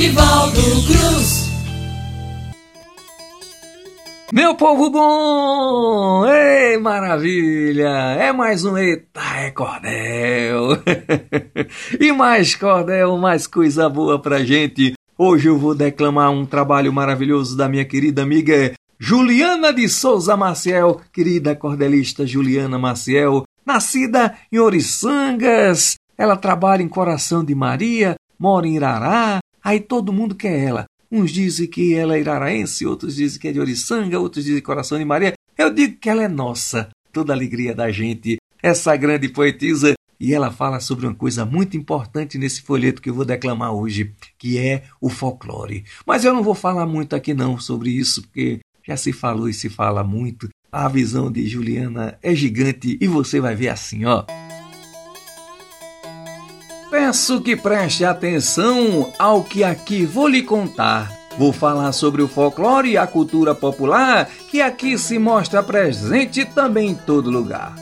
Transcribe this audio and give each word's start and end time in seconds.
Nivaldo 0.00 0.62
Cruz. 0.86 1.50
Meu 4.32 4.54
povo 4.54 4.88
bom! 4.88 6.24
Ei, 6.26 6.78
maravilha! 6.78 8.16
É 8.18 8.32
mais 8.32 8.64
um 8.64 8.78
Eita 8.78 9.20
é 9.36 9.50
Cordel! 9.50 10.82
e 12.00 12.12
mais 12.12 12.54
Cordel, 12.54 13.14
mais 13.18 13.46
coisa 13.46 13.90
boa 13.90 14.18
pra 14.18 14.42
gente. 14.42 14.94
Hoje 15.18 15.50
eu 15.50 15.58
vou 15.58 15.74
declamar 15.74 16.30
um 16.30 16.46
trabalho 16.46 16.90
maravilhoso 16.90 17.54
da 17.54 17.68
minha 17.68 17.84
querida 17.84 18.22
amiga 18.22 18.72
Juliana 18.98 19.70
de 19.70 19.86
Souza 19.86 20.34
Maciel, 20.34 21.02
querida 21.12 21.54
cordelista 21.54 22.26
Juliana 22.26 22.78
Maciel, 22.78 23.44
nascida 23.66 24.34
em 24.50 24.58
Oriçangas. 24.58 25.96
Ela 26.16 26.38
trabalha 26.38 26.82
em 26.82 26.88
Coração 26.88 27.44
de 27.44 27.54
Maria, 27.54 28.14
mora 28.38 28.66
em 28.66 28.76
Irará, 28.76 29.40
aí 29.62 29.80
todo 29.80 30.12
mundo 30.12 30.34
quer 30.34 30.58
ela. 30.58 30.84
Uns 31.10 31.32
dizem 31.32 31.66
que 31.66 31.94
ela 31.94 32.16
é 32.16 32.20
iraraense, 32.20 32.86
outros 32.86 33.16
dizem 33.16 33.40
que 33.40 33.48
é 33.48 33.52
de 33.52 33.60
Oriçanga, 33.60 34.18
outros 34.18 34.44
dizem 34.44 34.62
Coração 34.62 34.98
de 34.98 35.04
Maria. 35.04 35.34
Eu 35.58 35.72
digo 35.72 35.96
que 35.96 36.08
ela 36.08 36.22
é 36.22 36.28
nossa, 36.28 36.88
toda 37.12 37.32
a 37.32 37.36
alegria 37.36 37.74
da 37.74 37.90
gente, 37.90 38.38
essa 38.62 38.94
grande 38.96 39.28
poetisa. 39.28 39.94
E 40.20 40.34
ela 40.34 40.50
fala 40.50 40.80
sobre 40.80 41.06
uma 41.06 41.14
coisa 41.14 41.46
muito 41.46 41.78
importante 41.78 42.36
nesse 42.36 42.60
folheto 42.60 43.00
que 43.00 43.08
eu 43.08 43.14
vou 43.14 43.24
declamar 43.24 43.72
hoje, 43.72 44.12
que 44.38 44.58
é 44.58 44.84
o 45.00 45.08
folclore. 45.08 45.84
Mas 46.06 46.24
eu 46.26 46.34
não 46.34 46.42
vou 46.42 46.54
falar 46.54 46.84
muito 46.84 47.16
aqui 47.16 47.32
não 47.32 47.58
sobre 47.58 47.90
isso, 47.90 48.22
porque 48.22 48.60
já 48.86 48.98
se 48.98 49.12
falou 49.12 49.48
e 49.48 49.54
se 49.54 49.70
fala 49.70 50.04
muito. 50.04 50.48
A 50.70 50.88
visão 50.88 51.32
de 51.32 51.48
Juliana 51.48 52.18
é 52.22 52.34
gigante 52.34 52.98
e 53.00 53.06
você 53.08 53.40
vai 53.40 53.56
ver 53.56 53.68
assim, 53.68 54.04
ó. 54.04 54.24
Peço 57.10 57.40
que 57.40 57.56
preste 57.56 58.04
atenção 58.04 59.12
ao 59.18 59.42
que 59.42 59.64
aqui 59.64 60.06
vou 60.06 60.28
lhe 60.28 60.44
contar. 60.44 61.10
Vou 61.36 61.52
falar 61.52 61.90
sobre 61.90 62.22
o 62.22 62.28
folclore 62.28 62.90
e 62.90 62.96
a 62.96 63.04
cultura 63.04 63.52
popular 63.52 64.30
que 64.48 64.62
aqui 64.62 64.96
se 64.96 65.18
mostra 65.18 65.60
presente 65.60 66.44
também 66.44 66.90
em 66.90 66.94
todo 66.94 67.28
lugar. 67.28 67.74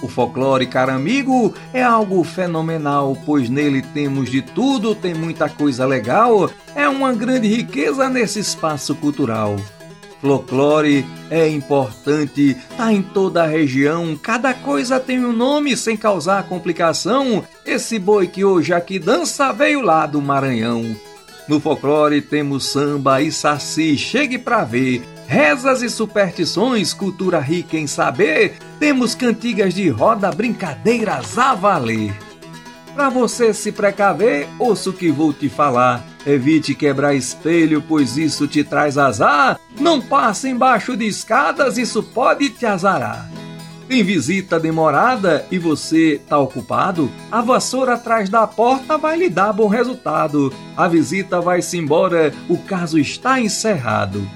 O 0.00 0.06
folclore, 0.06 0.68
caro 0.68 0.92
amigo, 0.92 1.52
é 1.72 1.82
algo 1.82 2.22
fenomenal, 2.22 3.18
pois 3.26 3.48
nele 3.50 3.82
temos 3.82 4.30
de 4.30 4.40
tudo, 4.40 4.94
tem 4.94 5.14
muita 5.14 5.48
coisa 5.48 5.84
legal, 5.84 6.48
é 6.72 6.88
uma 6.88 7.12
grande 7.12 7.48
riqueza 7.48 8.08
nesse 8.08 8.38
espaço 8.38 8.94
cultural. 8.94 9.56
Folclore 10.26 11.06
é 11.30 11.48
importante, 11.48 12.56
tá 12.76 12.92
em 12.92 13.00
toda 13.00 13.44
a 13.44 13.46
região, 13.46 14.16
cada 14.16 14.52
coisa 14.52 14.98
tem 14.98 15.24
um 15.24 15.32
nome 15.32 15.76
sem 15.76 15.96
causar 15.96 16.48
complicação. 16.48 17.44
Esse 17.64 17.96
boi 17.96 18.26
que 18.26 18.44
hoje 18.44 18.74
aqui 18.74 18.98
dança 18.98 19.52
veio 19.52 19.82
lá 19.82 20.04
do 20.04 20.20
Maranhão. 20.20 20.96
No 21.48 21.60
folclore 21.60 22.20
temos 22.20 22.66
samba 22.66 23.22
e 23.22 23.30
saci, 23.30 23.96
chegue 23.96 24.36
pra 24.36 24.64
ver. 24.64 25.04
Rezas 25.28 25.80
e 25.80 25.88
superstições, 25.88 26.92
cultura 26.92 27.38
rica 27.38 27.76
em 27.76 27.86
saber. 27.86 28.56
Temos 28.80 29.14
cantigas 29.14 29.74
de 29.74 29.88
roda, 29.88 30.32
brincadeiras 30.32 31.38
a 31.38 31.54
valer. 31.54 32.12
Pra 32.96 33.08
você 33.08 33.54
se 33.54 33.70
precaver, 33.70 34.48
ouça 34.58 34.90
o 34.90 34.92
que 34.92 35.08
vou 35.08 35.32
te 35.32 35.48
falar. 35.48 36.15
Evite 36.26 36.74
quebrar 36.74 37.14
espelho, 37.14 37.80
pois 37.80 38.16
isso 38.18 38.48
te 38.48 38.64
traz 38.64 38.98
azar. 38.98 39.60
Não 39.78 40.00
passe 40.00 40.48
embaixo 40.48 40.96
de 40.96 41.06
escadas, 41.06 41.78
isso 41.78 42.02
pode 42.02 42.50
te 42.50 42.66
azarar. 42.66 43.30
Em 43.88 44.02
visita 44.02 44.58
demorada 44.58 45.46
e 45.52 45.58
você 45.58 46.20
tá 46.28 46.36
ocupado, 46.36 47.08
a 47.30 47.40
vassoura 47.40 47.94
atrás 47.94 48.28
da 48.28 48.44
porta 48.44 48.98
vai 48.98 49.16
lhe 49.16 49.28
dar 49.28 49.52
bom 49.52 49.68
resultado. 49.68 50.52
A 50.76 50.88
visita 50.88 51.40
vai-se 51.40 51.78
embora, 51.78 52.34
o 52.48 52.58
caso 52.58 52.98
está 52.98 53.40
encerrado. 53.40 54.28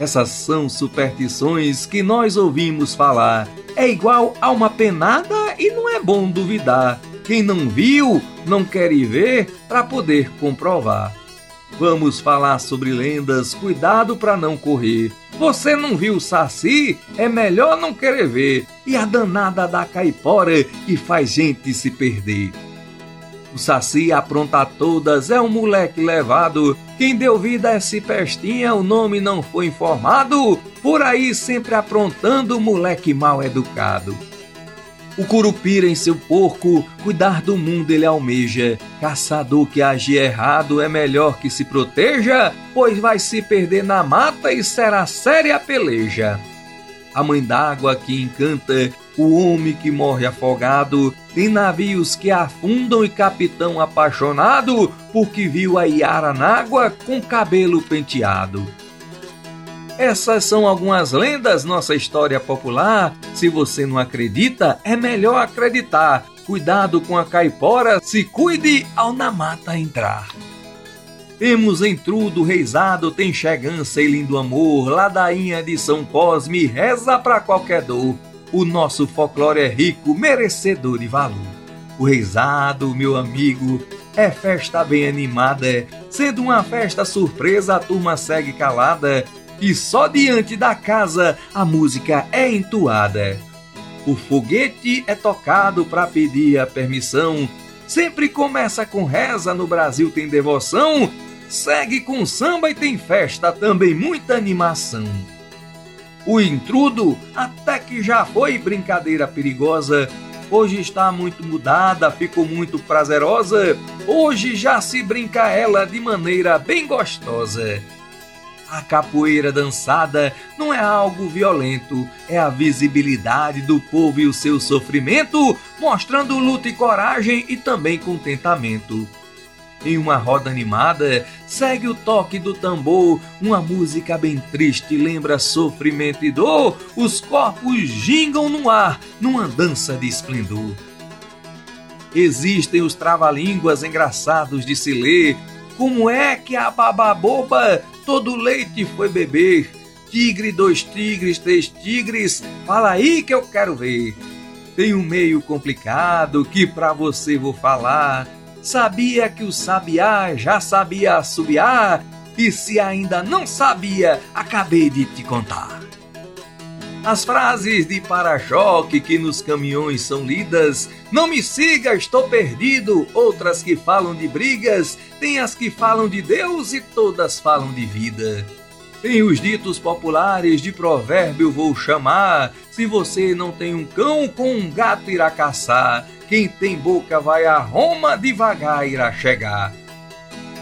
Essas 0.00 0.30
são 0.30 0.66
superstições 0.66 1.84
que 1.84 2.02
nós 2.02 2.38
ouvimos 2.38 2.94
falar. 2.94 3.46
É 3.76 3.86
igual 3.86 4.32
a 4.40 4.50
uma 4.50 4.70
penada 4.70 5.36
e 5.58 5.70
não 5.72 5.90
é 5.90 6.00
bom 6.00 6.30
duvidar. 6.30 6.98
Quem 7.28 7.42
não 7.42 7.68
viu, 7.68 8.22
não 8.46 8.64
quer 8.64 8.90
ir 8.90 9.04
ver 9.04 9.50
para 9.68 9.84
poder 9.84 10.30
comprovar. 10.40 11.14
Vamos 11.78 12.20
falar 12.20 12.58
sobre 12.58 12.90
lendas, 12.90 13.52
cuidado 13.52 14.16
para 14.16 14.34
não 14.34 14.56
correr. 14.56 15.12
Você 15.38 15.76
não 15.76 15.94
viu 15.94 16.14
o 16.14 16.20
Saci? 16.22 16.98
É 17.18 17.28
melhor 17.28 17.76
não 17.76 17.92
querer 17.92 18.26
ver. 18.26 18.66
E 18.86 18.96
a 18.96 19.04
danada 19.04 19.68
da 19.68 19.84
caipora 19.84 20.64
que 20.64 20.96
faz 20.96 21.34
gente 21.34 21.74
se 21.74 21.90
perder. 21.90 22.50
O 23.54 23.58
Saci 23.58 24.10
apronta 24.10 24.64
todas, 24.64 25.30
é 25.30 25.38
um 25.38 25.50
moleque 25.50 26.00
levado. 26.00 26.78
Quem 26.96 27.14
deu 27.14 27.38
vida 27.38 27.68
a 27.68 27.76
esse 27.76 28.00
pestinha, 28.00 28.74
o 28.74 28.82
nome 28.82 29.20
não 29.20 29.42
foi 29.42 29.66
informado. 29.66 30.58
Por 30.80 31.02
aí 31.02 31.34
sempre 31.34 31.74
aprontando, 31.74 32.58
moleque 32.58 33.12
mal 33.12 33.42
educado. 33.42 34.16
O 35.18 35.24
curupira 35.24 35.88
em 35.88 35.96
seu 35.96 36.14
porco, 36.14 36.88
cuidar 37.02 37.42
do 37.42 37.56
mundo 37.56 37.90
ele 37.90 38.06
almeja. 38.06 38.78
Caçador 39.00 39.66
que 39.66 39.82
age 39.82 40.16
errado 40.16 40.80
é 40.80 40.88
melhor 40.88 41.40
que 41.40 41.50
se 41.50 41.64
proteja, 41.64 42.54
pois 42.72 42.98
vai 43.00 43.18
se 43.18 43.42
perder 43.42 43.82
na 43.82 44.04
mata 44.04 44.52
e 44.52 44.62
será 44.62 45.04
séria 45.06 45.56
a 45.56 45.58
peleja. 45.58 46.38
A 47.12 47.24
mãe 47.24 47.42
d'água 47.42 47.96
que 47.96 48.22
encanta, 48.22 48.92
o 49.16 49.36
homem 49.42 49.72
que 49.72 49.90
morre 49.90 50.24
afogado, 50.24 51.12
tem 51.34 51.48
navios 51.48 52.14
que 52.14 52.30
afundam 52.30 53.04
e 53.04 53.08
capitão 53.08 53.80
apaixonado, 53.80 54.94
porque 55.12 55.48
viu 55.48 55.76
a 55.78 55.84
Iara 55.84 56.32
nágua 56.32 56.94
com 57.04 57.20
cabelo 57.20 57.82
penteado. 57.82 58.64
Essas 59.98 60.44
são 60.44 60.64
algumas 60.64 61.10
lendas 61.10 61.64
nossa 61.64 61.92
história 61.92 62.38
popular. 62.38 63.12
Se 63.34 63.48
você 63.48 63.84
não 63.84 63.98
acredita, 63.98 64.78
é 64.84 64.96
melhor 64.96 65.42
acreditar. 65.42 66.24
Cuidado 66.46 67.00
com 67.00 67.18
a 67.18 67.24
caipora, 67.24 67.98
se 68.00 68.22
cuide 68.22 68.86
ao 68.94 69.12
na 69.12 69.32
mata 69.32 69.76
entrar. 69.76 70.28
Temos 71.36 71.82
entrudo, 71.82 72.44
reizado, 72.44 73.10
tem 73.10 73.32
chegança 73.32 74.00
e 74.00 74.06
lindo 74.06 74.38
amor, 74.38 74.88
ladainha 74.88 75.62
de 75.64 75.76
São 75.76 76.04
Cosme, 76.04 76.64
reza 76.64 77.18
pra 77.18 77.40
qualquer 77.40 77.82
dor. 77.82 78.14
O 78.52 78.64
nosso 78.64 79.04
folclore 79.04 79.60
é 79.60 79.68
rico, 79.68 80.14
merecedor 80.14 80.98
de 80.98 81.08
valor. 81.08 81.36
O 81.98 82.04
reizado, 82.04 82.94
meu 82.94 83.16
amigo, 83.16 83.82
é 84.16 84.30
festa 84.30 84.84
bem 84.84 85.08
animada. 85.08 85.86
Sendo 86.08 86.42
uma 86.42 86.62
festa 86.62 87.04
surpresa, 87.04 87.76
a 87.76 87.80
turma 87.80 88.16
segue 88.16 88.52
calada 88.52 89.24
e 89.60 89.74
só 89.74 90.06
diante 90.06 90.56
da 90.56 90.74
casa 90.74 91.38
a 91.54 91.64
música 91.64 92.26
é 92.32 92.50
entoada. 92.50 93.38
O 94.06 94.16
foguete 94.16 95.04
é 95.06 95.14
tocado 95.14 95.84
para 95.84 96.06
pedir 96.06 96.58
a 96.58 96.66
permissão. 96.66 97.48
Sempre 97.86 98.28
começa 98.28 98.86
com 98.86 99.04
reza, 99.04 99.52
no 99.52 99.66
Brasil 99.66 100.10
tem 100.10 100.28
devoção. 100.28 101.10
Segue 101.48 102.00
com 102.00 102.24
samba 102.24 102.70
e 102.70 102.74
tem 102.74 102.98
festa, 102.98 103.50
também 103.50 103.94
muita 103.94 104.34
animação. 104.34 105.04
O 106.26 106.40
intrudo 106.40 107.18
até 107.34 107.78
que 107.78 108.02
já 108.02 108.24
foi 108.24 108.58
brincadeira 108.58 109.26
perigosa. 109.26 110.08
Hoje 110.50 110.80
está 110.80 111.10
muito 111.12 111.44
mudada, 111.44 112.10
ficou 112.10 112.46
muito 112.46 112.78
prazerosa. 112.78 113.76
Hoje 114.06 114.56
já 114.56 114.80
se 114.80 115.02
brinca 115.02 115.48
ela 115.48 115.84
de 115.86 116.00
maneira 116.00 116.58
bem 116.58 116.86
gostosa. 116.86 117.82
A 118.70 118.82
capoeira 118.82 119.50
dançada 119.50 120.34
não 120.58 120.74
é 120.74 120.78
algo 120.78 121.26
violento, 121.28 122.06
é 122.28 122.38
a 122.38 122.50
visibilidade 122.50 123.62
do 123.62 123.80
povo 123.80 124.20
e 124.20 124.26
o 124.26 124.32
seu 124.32 124.60
sofrimento, 124.60 125.56
mostrando 125.80 126.38
luta 126.38 126.68
e 126.68 126.74
coragem 126.74 127.46
e 127.48 127.56
também 127.56 127.98
contentamento. 127.98 129.08
Em 129.84 129.96
uma 129.96 130.16
roda 130.16 130.50
animada, 130.50 131.26
segue 131.46 131.88
o 131.88 131.94
toque 131.94 132.38
do 132.38 132.52
tambor, 132.52 133.20
uma 133.40 133.62
música 133.62 134.18
bem 134.18 134.42
triste 134.50 134.96
lembra 134.96 135.38
sofrimento 135.38 136.24
e 136.24 136.32
dor, 136.32 136.76
os 136.96 137.20
corpos 137.20 137.78
gingam 137.80 138.48
no 138.48 138.68
ar, 138.68 139.00
numa 139.20 139.48
dança 139.48 139.94
de 139.94 140.08
esplendor. 140.08 140.74
Existem 142.14 142.82
os 142.82 142.94
trava-línguas 142.94 143.82
engraçados 143.82 144.66
de 144.66 144.74
se 144.74 144.92
ler, 144.92 145.36
como 145.76 146.10
é 146.10 146.34
que 146.34 146.56
a 146.56 146.70
bababoba 146.70 147.82
todo 148.08 148.36
leite 148.36 148.86
foi 148.96 149.06
beber? 149.06 149.70
Tigre, 150.10 150.50
dois 150.50 150.82
tigres, 150.82 151.36
três 151.38 151.68
tigres, 151.68 152.42
fala 152.64 152.92
aí 152.92 153.22
que 153.22 153.34
eu 153.34 153.42
quero 153.42 153.76
ver. 153.76 154.16
Tem 154.74 154.94
um 154.94 155.02
meio 155.02 155.42
complicado 155.42 156.42
que 156.42 156.66
pra 156.66 156.94
você 156.94 157.36
vou 157.36 157.52
falar. 157.52 158.26
Sabia 158.62 159.28
que 159.28 159.44
o 159.44 159.52
sabiá 159.52 160.34
já 160.34 160.58
sabia 160.58 161.18
assobiar? 161.18 162.02
E 162.38 162.50
se 162.50 162.80
ainda 162.80 163.22
não 163.22 163.46
sabia, 163.46 164.22
acabei 164.34 164.88
de 164.88 165.04
te 165.04 165.22
contar. 165.22 165.87
As 167.04 167.24
frases 167.24 167.86
de 167.86 168.00
para-choque 168.00 169.00
que 169.00 169.18
nos 169.18 169.40
caminhões 169.40 170.02
são 170.02 170.26
lidas, 170.26 170.90
não 171.10 171.26
me 171.26 171.42
siga, 171.42 171.94
estou 171.94 172.28
perdido, 172.28 173.06
outras 173.14 173.62
que 173.62 173.76
falam 173.76 174.14
de 174.14 174.28
brigas, 174.28 174.98
tem 175.18 175.38
as 175.38 175.54
que 175.54 175.70
falam 175.70 176.08
de 176.08 176.20
Deus 176.20 176.72
e 176.72 176.80
todas 176.80 177.40
falam 177.40 177.72
de 177.72 177.86
vida. 177.86 178.44
Tem 179.00 179.22
os 179.22 179.40
ditos 179.40 179.78
populares 179.78 180.60
de 180.60 180.72
provérbio 180.72 181.52
vou 181.52 181.74
chamar, 181.74 182.52
se 182.70 182.84
você 182.84 183.34
não 183.34 183.52
tem 183.52 183.74
um 183.74 183.84
cão, 183.84 184.26
com 184.26 184.52
um 184.56 184.70
gato 184.70 185.08
irá 185.10 185.30
caçar, 185.30 186.06
quem 186.28 186.48
tem 186.48 186.76
boca 186.76 187.20
vai 187.20 187.46
a 187.46 187.58
Roma, 187.58 188.16
devagar 188.16 188.86
irá 188.86 189.12
chegar. 189.12 189.72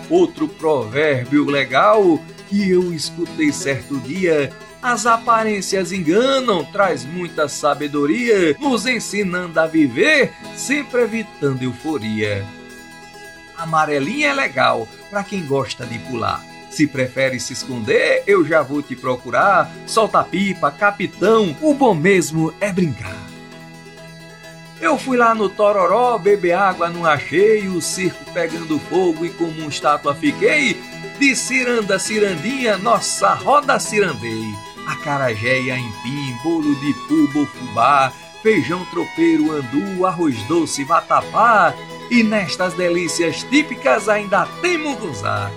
Outro 0.09 0.47
provérbio 0.47 1.47
legal 1.47 2.21
que 2.49 2.71
eu 2.71 2.93
escutei 2.93 3.50
certo 3.50 3.99
dia 3.99 4.53
as 4.87 5.05
aparências 5.05 5.91
enganam, 5.91 6.65
traz 6.65 7.05
muita 7.05 7.49
sabedoria, 7.49 8.56
nos 8.61 8.87
ensinando 8.87 9.59
a 9.59 9.67
viver, 9.67 10.33
sempre 10.55 11.03
evitando 11.03 11.61
euforia. 11.61 12.47
Amarelinha 13.59 14.29
é 14.29 14.33
legal 14.33 14.87
para 15.11 15.25
quem 15.25 15.44
gosta 15.44 15.85
de 15.85 15.99
pular. 15.99 16.41
Se 16.71 16.87
prefere 16.87 17.41
se 17.41 17.53
esconder, 17.53 18.23
eu 18.29 18.47
já 18.47 18.62
vou 18.62 18.81
te 18.81 18.94
procurar. 18.94 19.69
Solta 19.88 20.23
pipa, 20.23 20.71
capitão, 20.71 21.56
o 21.61 21.75
bom 21.75 21.93
mesmo 21.93 22.55
é 22.61 22.71
brincar. 22.71 23.27
Eu 24.81 24.97
fui 24.97 25.17
lá 25.17 25.35
no 25.35 25.49
Tororó 25.49 26.17
beber 26.17 26.53
água, 26.53 26.89
não 26.89 27.05
achei, 27.05 27.67
o 27.67 27.82
circo 27.82 28.25
pegando 28.32 28.79
fogo 28.79 29.27
e 29.27 29.31
como 29.31 29.65
um 29.65 29.69
estátua 29.69 30.15
fiquei. 30.15 30.81
De 31.19 31.35
ciranda, 31.35 31.99
cirandinha, 31.99 32.79
nossa 32.79 33.35
roda 33.35 33.81
cirandei 33.81 34.66
acarajé 34.87 35.61
e 35.61 35.71
aipim, 35.71 36.37
bolo 36.43 36.75
de 36.77 36.93
pubo, 37.06 37.47
fubá, 37.47 38.12
feijão 38.43 38.85
tropeiro, 38.87 39.53
andu, 39.53 40.06
arroz 40.06 40.41
doce, 40.44 40.85
vatapá. 40.85 41.75
E 42.11 42.23
nestas 42.23 42.75
delícias 42.75 43.43
típicas 43.43 44.09
ainda 44.09 44.47
tem 44.62 44.79
munguzá. 44.79 45.50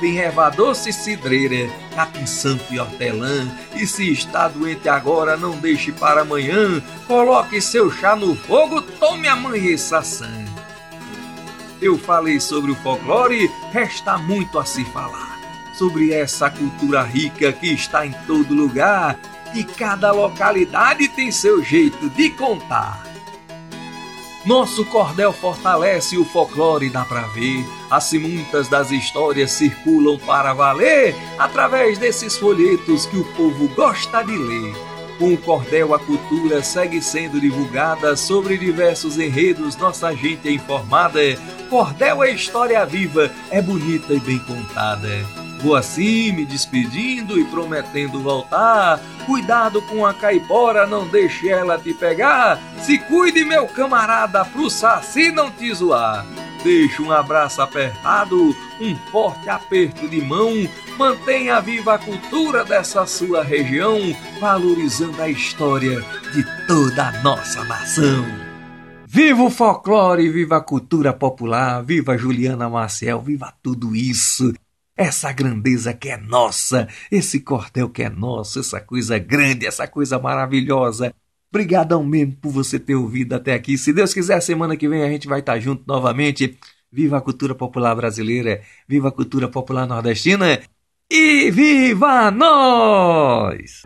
Tem 0.00 0.18
erva 0.18 0.48
doce 0.48 0.90
cidreira, 0.90 1.70
capim 1.94 2.26
santo 2.26 2.64
e 2.72 2.80
hortelã. 2.80 3.46
E 3.74 3.86
se 3.86 4.10
está 4.10 4.48
doente 4.48 4.88
agora, 4.88 5.36
não 5.36 5.58
deixe 5.58 5.92
para 5.92 6.22
amanhã. 6.22 6.82
Coloque 7.06 7.60
seu 7.60 7.92
chá 7.92 8.16
no 8.16 8.34
fogo, 8.34 8.80
tome 8.80 9.28
amanhã 9.28 9.76
saçã. 9.76 10.32
Eu 11.82 11.98
falei 11.98 12.40
sobre 12.40 12.70
o 12.70 12.76
folclore, 12.76 13.50
resta 13.72 14.16
muito 14.16 14.58
a 14.58 14.64
se 14.64 14.84
falar 14.86 15.29
sobre 15.80 16.12
essa 16.12 16.50
cultura 16.50 17.00
rica 17.00 17.50
que 17.54 17.72
está 17.72 18.04
em 18.04 18.12
todo 18.26 18.52
lugar 18.52 19.18
e 19.54 19.64
cada 19.64 20.12
localidade 20.12 21.08
tem 21.08 21.32
seu 21.32 21.64
jeito 21.64 22.10
de 22.10 22.28
contar. 22.28 23.02
Nosso 24.44 24.84
cordel 24.84 25.32
fortalece 25.32 26.18
o 26.18 26.24
folclore, 26.26 26.90
dá 26.90 27.02
pra 27.06 27.22
ver. 27.28 27.64
Assim 27.90 28.18
muitas 28.18 28.68
das 28.68 28.90
histórias 28.90 29.52
circulam 29.52 30.18
para 30.18 30.52
valer 30.52 31.14
através 31.38 31.96
desses 31.96 32.36
folhetos 32.36 33.06
que 33.06 33.16
o 33.16 33.24
povo 33.32 33.66
gosta 33.68 34.22
de 34.22 34.36
ler. 34.36 34.74
Com 35.18 35.32
o 35.32 35.38
cordel, 35.38 35.94
a 35.94 35.98
cultura 35.98 36.62
segue 36.62 37.00
sendo 37.00 37.40
divulgada 37.40 38.14
sobre 38.16 38.58
diversos 38.58 39.18
enredos, 39.18 39.76
nossa 39.76 40.14
gente 40.14 40.46
é 40.46 40.52
informada. 40.52 41.20
Cordel 41.70 42.22
é 42.22 42.32
história 42.32 42.84
viva, 42.84 43.30
é 43.50 43.62
bonita 43.62 44.12
e 44.12 44.20
bem 44.20 44.38
contada. 44.40 45.39
Vou 45.62 45.76
assim 45.76 46.32
me 46.32 46.46
despedindo 46.46 47.38
e 47.38 47.44
prometendo 47.44 48.20
voltar. 48.20 48.98
Cuidado 49.26 49.82
com 49.82 50.06
a 50.06 50.14
caipora, 50.14 50.86
não 50.86 51.06
deixe 51.06 51.50
ela 51.50 51.78
te 51.78 51.92
pegar. 51.92 52.58
Se 52.82 52.98
cuide, 52.98 53.44
meu 53.44 53.66
camarada, 53.66 54.44
pro 54.44 54.70
saci 54.70 55.30
não 55.30 55.50
te 55.50 55.72
zoar. 55.74 56.24
Deixe 56.64 57.02
um 57.02 57.12
abraço 57.12 57.60
apertado, 57.60 58.56
um 58.80 58.96
forte 59.10 59.48
aperto 59.50 60.08
de 60.08 60.22
mão. 60.22 60.50
Mantenha 60.98 61.60
viva 61.60 61.94
a 61.94 61.98
cultura 61.98 62.64
dessa 62.64 63.06
sua 63.06 63.42
região, 63.42 63.98
valorizando 64.40 65.20
a 65.20 65.28
história 65.28 66.00
de 66.32 66.66
toda 66.66 67.08
a 67.08 67.22
nossa 67.22 67.64
nação. 67.64 68.24
Viva 69.06 69.42
o 69.42 69.50
folclore, 69.50 70.28
viva 70.28 70.58
a 70.58 70.60
cultura 70.60 71.12
popular, 71.12 71.82
viva 71.82 72.16
Juliana 72.16 72.68
Marcel, 72.68 73.20
viva 73.20 73.52
tudo 73.62 73.94
isso 73.94 74.52
essa 75.00 75.32
grandeza 75.32 75.94
que 75.94 76.10
é 76.10 76.16
nossa, 76.18 76.86
esse 77.10 77.40
cordel 77.40 77.88
que 77.88 78.02
é 78.02 78.10
nosso, 78.10 78.60
essa 78.60 78.78
coisa 78.78 79.18
grande, 79.18 79.66
essa 79.66 79.88
coisa 79.88 80.18
maravilhosa. 80.18 81.14
Obrigadão 81.50 82.04
mesmo 82.04 82.36
por 82.36 82.52
você 82.52 82.78
ter 82.78 82.94
ouvido 82.94 83.32
até 83.32 83.54
aqui. 83.54 83.78
Se 83.78 83.94
Deus 83.94 84.12
quiser, 84.12 84.38
semana 84.42 84.76
que 84.76 84.86
vem 84.86 85.02
a 85.02 85.08
gente 85.08 85.26
vai 85.26 85.40
estar 85.40 85.58
junto 85.58 85.84
novamente. 85.86 86.58
Viva 86.92 87.16
a 87.16 87.20
cultura 87.20 87.54
popular 87.54 87.94
brasileira, 87.94 88.60
viva 88.86 89.08
a 89.08 89.12
cultura 89.12 89.48
popular 89.48 89.86
nordestina 89.86 90.60
e 91.10 91.50
viva 91.50 92.30
nós! 92.30 93.84